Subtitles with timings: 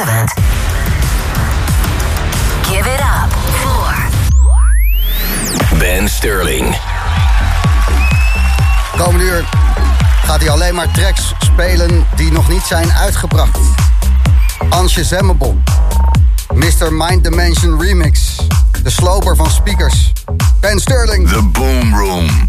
[0.00, 0.32] event.
[2.62, 3.94] Give it up for
[5.78, 6.76] Ben Sterling.
[8.96, 9.44] Komende uur
[10.24, 13.58] gaat hij alleen maar tracks spelen die nog niet zijn uitgebracht.
[14.80, 15.54] Unshazamable.
[16.54, 16.92] Mr.
[16.92, 18.36] Mind Dimension Remix.
[18.82, 20.12] De sloper van speakers.
[20.60, 21.28] Ben Sterling.
[21.28, 22.47] The Boom Room.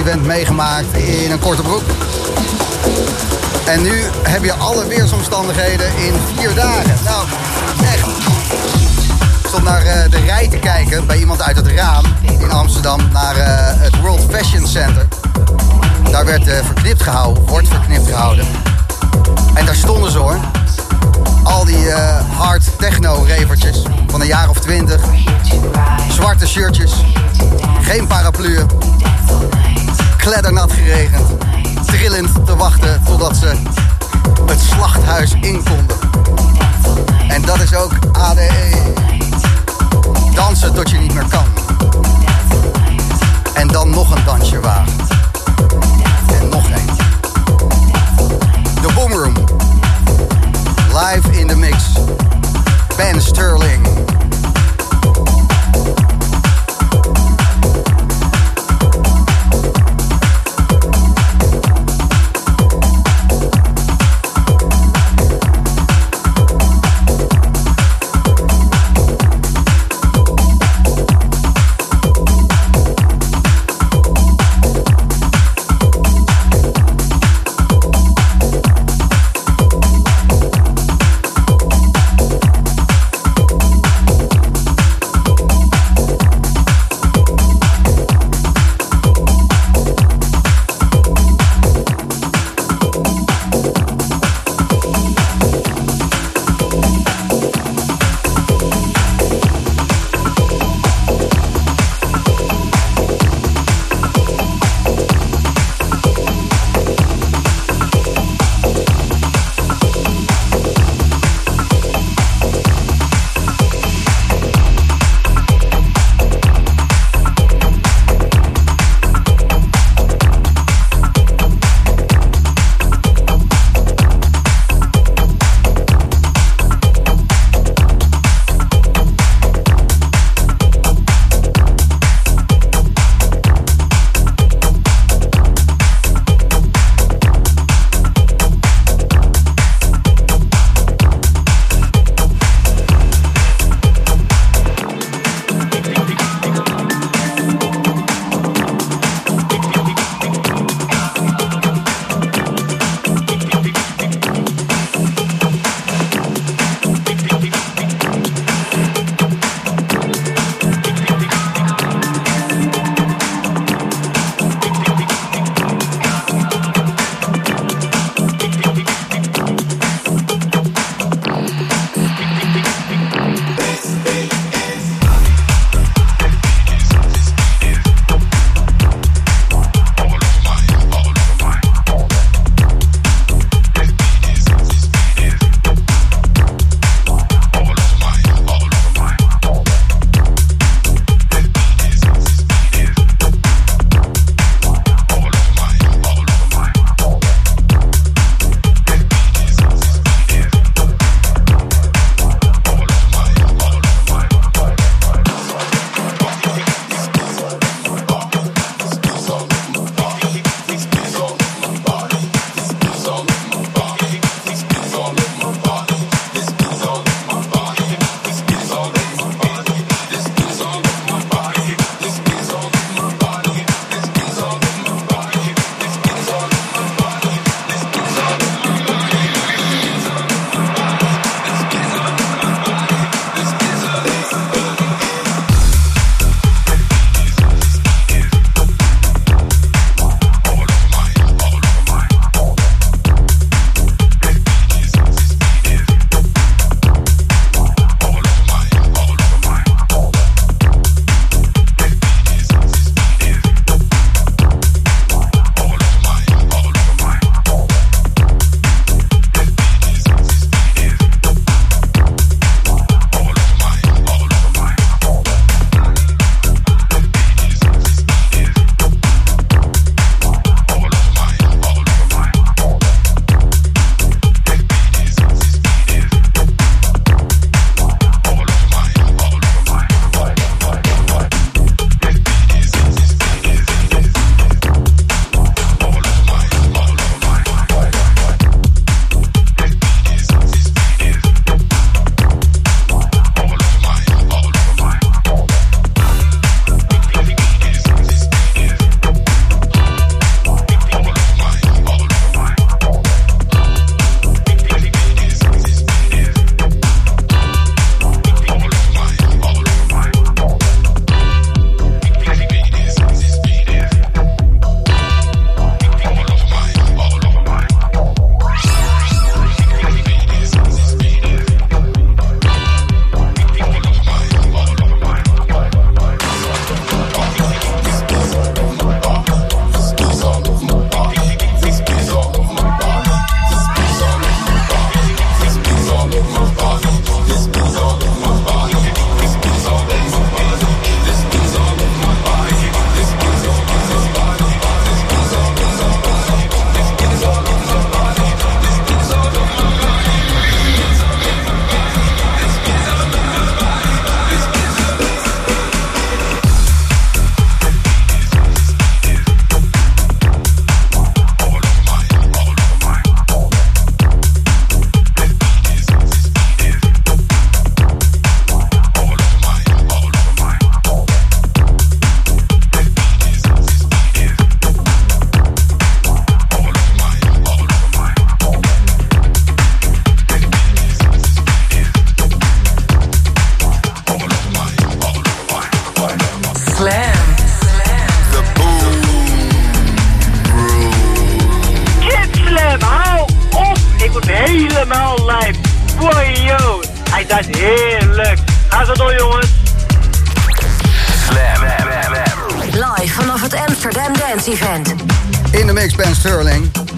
[0.00, 1.82] Event meegemaakt in een korte broek.
[3.66, 6.94] En nu heb je alle weersomstandigheden in vier dagen.
[7.04, 7.26] Nou,
[7.82, 8.06] echt.
[9.42, 12.04] Ik stond naar uh, de rij te kijken bij iemand uit het raam
[12.38, 13.44] in Amsterdam naar uh,
[13.82, 15.08] het World Fashion Center.
[16.10, 18.46] Daar werd uh, verknipt gehouden, wordt verknipt gehouden.
[19.54, 20.38] En daar stonden ze hoor.
[21.42, 21.90] Al die
[22.36, 25.00] hard techno-revertjes van een jaar of twintig.
[26.10, 26.92] Zwarte shirtjes.
[27.82, 28.66] Geen paraplu.
[30.20, 31.26] Kleddernat geregend.
[31.86, 33.52] Trillend te wachten totdat ze
[34.46, 35.96] het slachthuis in konden.
[37.28, 38.92] En dat is ook ADE.
[40.34, 41.44] Dansen tot je niet meer kan.
[43.54, 44.92] En dan nog een dansje wagen.
[46.40, 46.96] En nog één.
[48.74, 49.34] De Boomroom.
[50.92, 51.76] Live in the mix.
[52.96, 53.86] Ben Sterling.
[405.52, 406.89] In de mix Ben Sterling.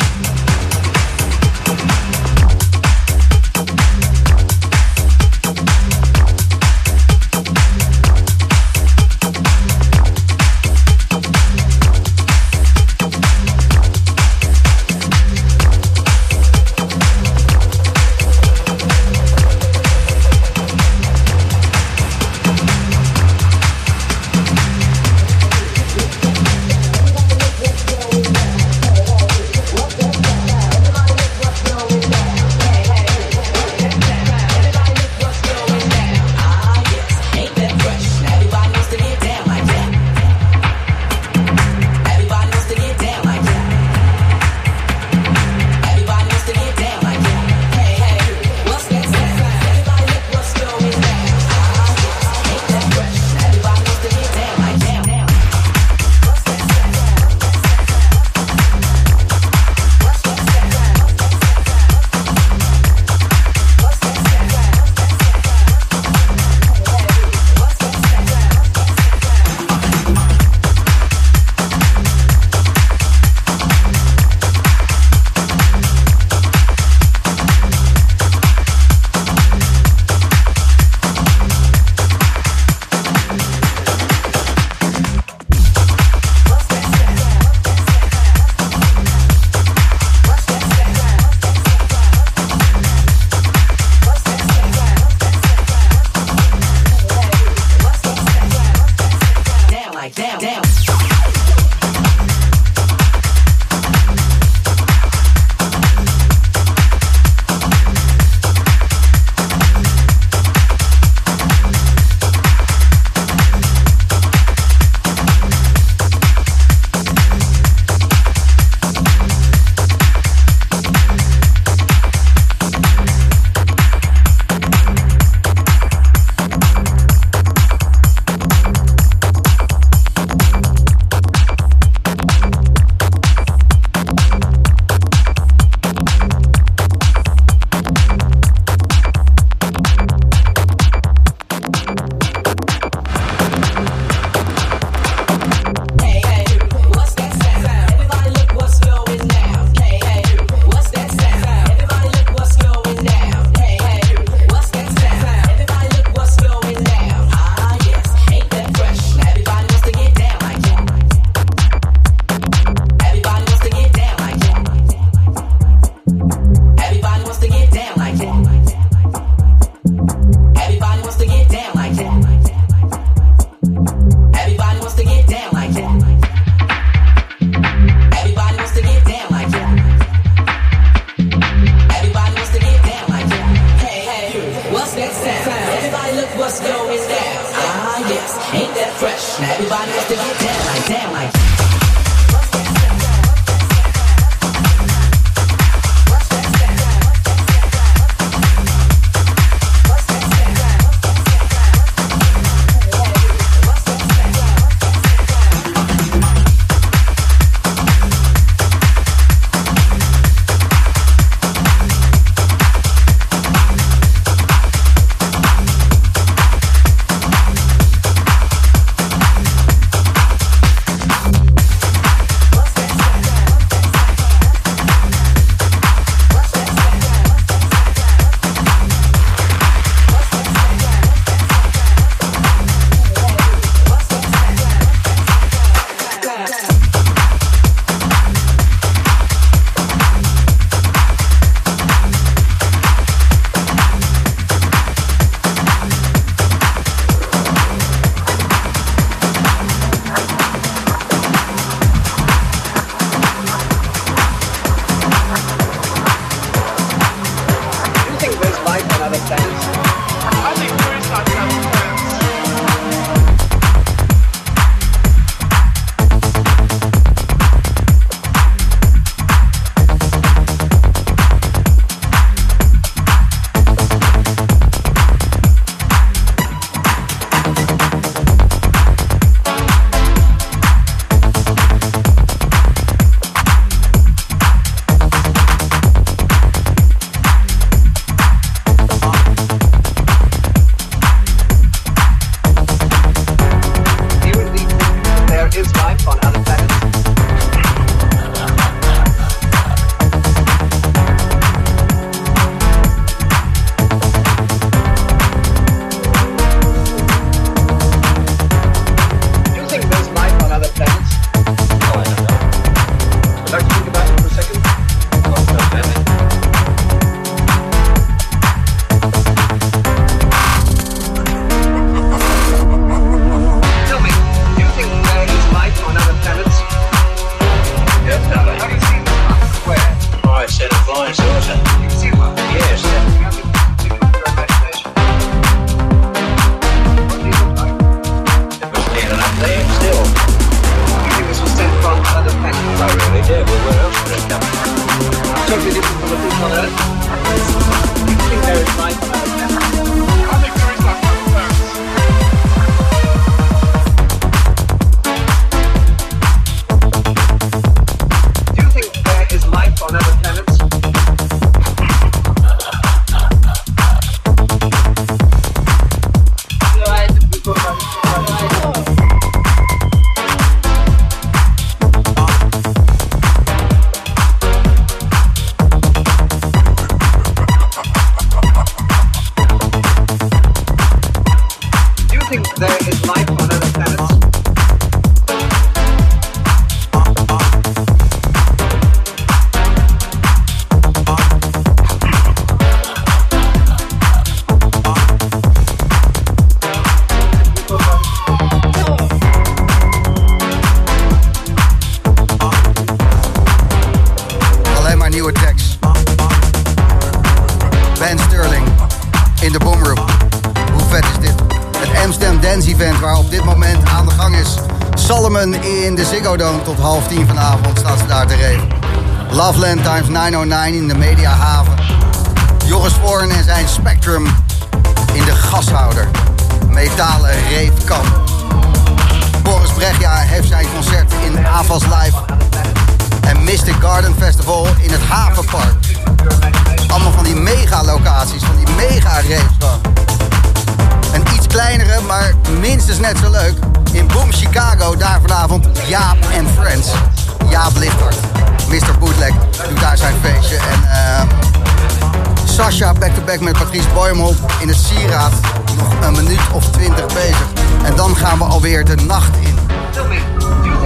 [452.62, 455.32] Sasha back-to-back met Patrice Boymholt in het Sieraad.
[455.76, 457.46] Nog een minuut of twintig bezig.
[457.84, 459.56] En dan gaan we alweer de nacht in.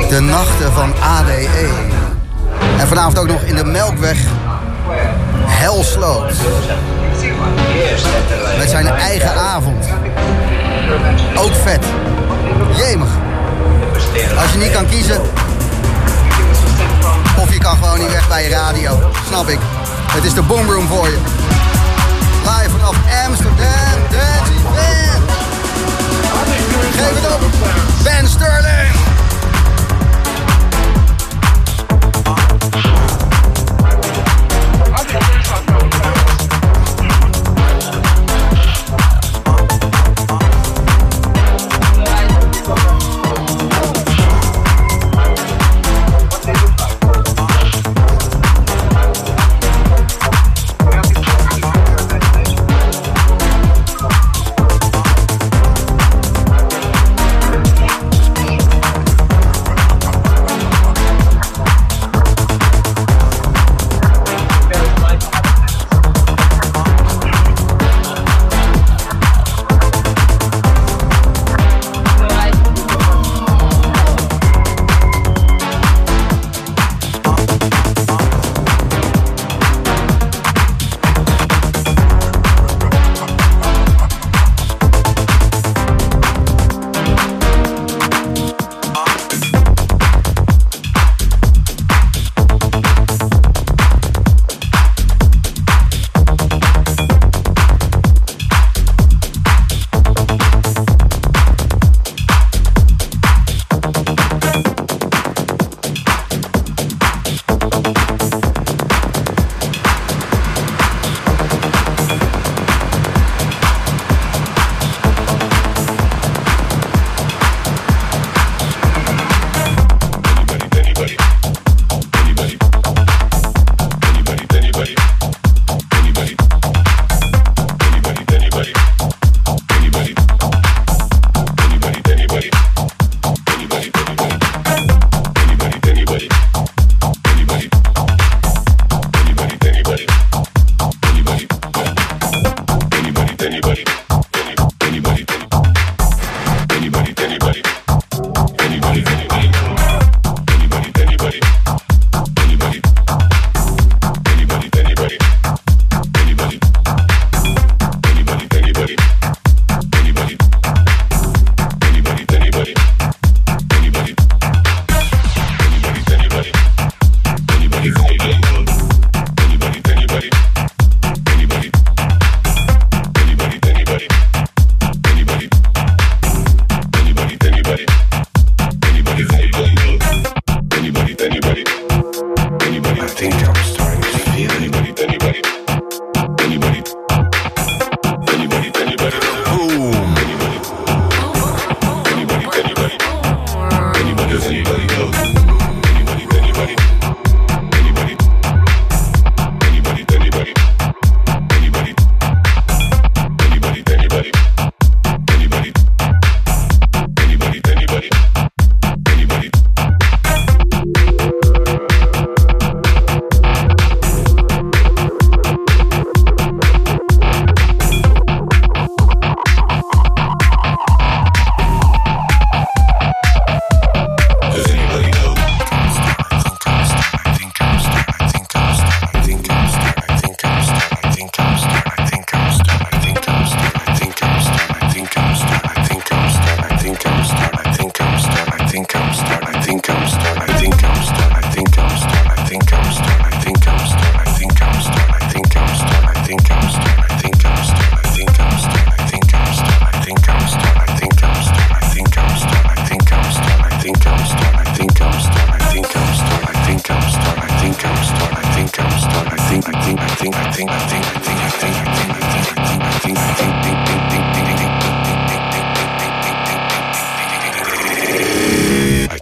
[0.09, 1.69] De nachten van ADE.
[2.79, 4.19] En vanavond ook nog in de Melkweg
[5.45, 6.33] Helsloot.
[8.59, 9.87] Met zijn eigen avond.
[11.35, 11.85] Ook vet.
[12.77, 13.09] Jemig.
[14.43, 15.21] Als je niet kan kiezen.
[17.39, 19.11] Of je kan gewoon niet weg bij je radio.
[19.27, 19.59] Snap ik.
[20.13, 21.19] Het is de boomroom voor je.
[22.87, 23.57] Vanaf Amsterdam.
[24.11, 25.23] Daddy Ben.
[26.93, 27.41] Geef het op.
[28.03, 29.06] Ben Sterling.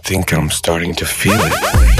[0.05, 1.94] Think I'm starting to feel it.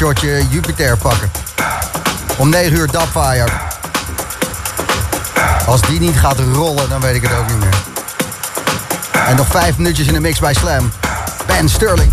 [0.00, 1.30] Slingshotje Jupiter pakken.
[2.38, 3.48] Om 9 uur Dubfire.
[5.66, 7.74] Als die niet gaat rollen, dan weet ik het ook niet meer.
[9.26, 10.92] En nog vijf minuutjes in de mix bij Slam.
[11.46, 11.68] Ben.
[11.68, 12.12] Sterling.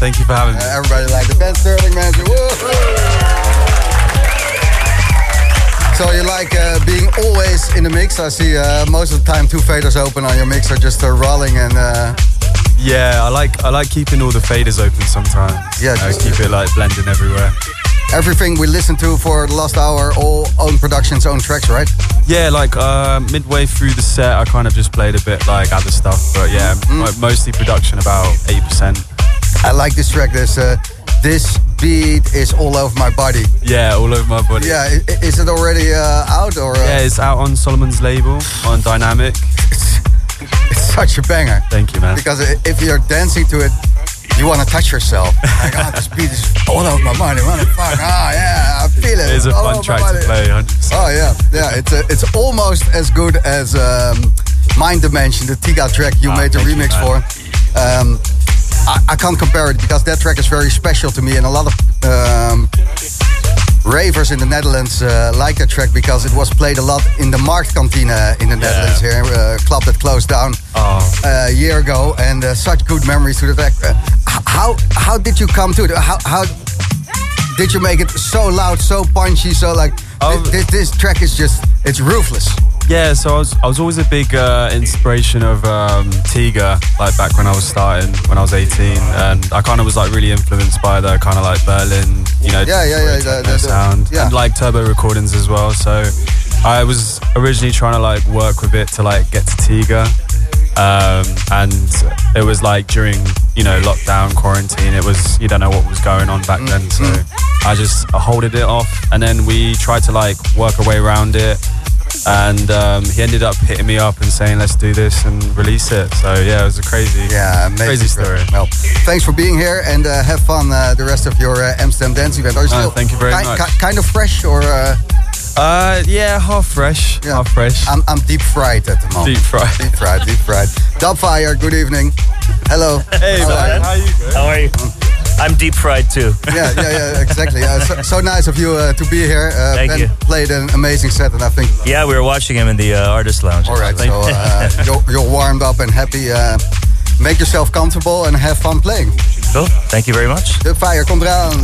[0.00, 0.64] Thank you for having me.
[0.64, 2.10] Everybody like the Ben Sterling man.
[5.94, 8.18] So you like uh, being always in the mix?
[8.18, 11.10] I see uh, most of the time two faders open on your mixer, just uh,
[11.10, 11.74] rolling and.
[11.76, 12.16] Uh,
[12.78, 15.52] yeah, I like I like keeping all the faders open sometimes.
[15.82, 17.52] Yeah, I just keep it like blending everywhere.
[18.14, 21.88] Everything we listened to for the last hour, all own productions, own tracks, right?
[22.26, 25.70] Yeah, like uh, midway through the set, I kind of just played a bit like
[25.72, 27.20] other stuff, but yeah, mm.
[27.20, 28.96] mostly production, about eighty percent.
[29.62, 30.32] I like this track.
[30.32, 30.76] There's uh,
[31.22, 33.44] this beat is all over my body.
[33.62, 34.68] Yeah, all over my body.
[34.68, 34.86] Yeah,
[35.22, 36.76] is it already uh, out or?
[36.76, 36.84] Uh...
[36.84, 39.36] Yeah, it's out on Solomun's label on Diynamic.
[39.70, 40.00] It's,
[40.70, 41.60] it's such a banger.
[41.70, 42.16] Thank you, man.
[42.16, 43.72] Because if you're dancing to it,
[44.38, 45.36] you want to touch yourself.
[45.60, 47.42] like, oh, this beat is all over my body.
[47.42, 48.00] What the fuck?
[48.00, 49.36] Ah, yeah, I feel it.
[49.36, 50.90] It's a all fun track to play, 100%.
[50.94, 51.34] Oh, yeah.
[51.52, 54.32] Yeah, it's, a, it's almost as good as um,
[54.78, 57.16] Mind Dimension, the Tiga track you oh, made the remix you, for.
[57.76, 58.18] Um,
[58.90, 61.48] I, I, can't compare it because that track is very special to me, and a
[61.48, 62.68] lot of um,
[63.86, 67.30] ravers in the Netherlands uh, like that track because it was played a lot in
[67.30, 68.10] the Marktkantine
[68.42, 68.66] in the yeah.
[68.66, 70.98] Netherlands here, a uh, club that closed down oh.
[71.24, 73.74] Uh, a year ago, and uh, such good memories to the track.
[74.26, 75.90] How how did you come to it?
[75.94, 76.44] How, how
[77.56, 80.42] did you make it so loud, so punchy, so like oh.
[80.50, 82.48] this, this track is just it's ruthless.
[82.90, 87.16] Yeah, so I was I was always a big uh, inspiration of um, Tiga, like
[87.16, 90.10] back when I was starting, when I was 18, and I kind of was like
[90.10, 93.58] really influenced by the kind of like Berlin, you know, yeah, yeah, yeah, the, the,
[93.58, 94.24] sound, yeah.
[94.24, 95.70] and like turbo recordings as well.
[95.70, 96.02] So
[96.64, 100.10] I was originally trying to like work with it to like get to Tiga,
[100.74, 101.22] um,
[101.52, 101.72] and
[102.34, 103.14] it was like during
[103.54, 106.88] you know lockdown quarantine it was you don't know what was going on back then
[106.88, 107.68] so mm-hmm.
[107.68, 111.34] i just holded it off and then we tried to like work our way around
[111.34, 111.58] it
[112.26, 115.92] and um, he ended up hitting me up and saying, "Let's do this and release
[115.92, 118.40] it." So yeah, it was a crazy, yeah, crazy story.
[118.52, 118.66] Well,
[119.04, 122.14] thanks for being here and uh, have fun uh, the rest of your uh, Amsterdam
[122.14, 122.56] dance event.
[122.56, 123.58] Are you still thank you very ki- much.
[123.58, 124.62] Ki- kind of fresh or?
[124.62, 124.96] Uh?
[125.56, 127.34] uh, yeah, half fresh, yeah.
[127.34, 127.86] half fresh.
[127.88, 129.36] I'm, I'm deep fried at the moment.
[129.36, 130.68] Deep fried, deep fried, deep fried.
[130.98, 132.12] Dubfire, good evening.
[132.66, 133.00] Hello.
[133.18, 133.82] Hey, How man.
[133.82, 134.32] How are you?
[134.32, 135.09] How are you?
[135.40, 136.32] I'm deep fried too.
[136.54, 137.62] yeah, yeah, yeah, exactly.
[137.62, 139.50] Uh, so, so, nice of you uh, to be here.
[139.54, 140.08] Uh, Thank ben you.
[140.20, 141.70] played an amazing set, and I think.
[141.86, 143.66] Yeah, we were watching him in the uh, artist lounge.
[143.68, 146.30] All right, so uh, you're, you're, warmed up and happy.
[146.30, 146.58] Uh,
[147.18, 149.12] make yourself comfortable and have fun playing.
[149.52, 149.66] Cool.
[149.88, 150.58] Thank you very much.
[150.62, 151.58] Dubfire komt eraan.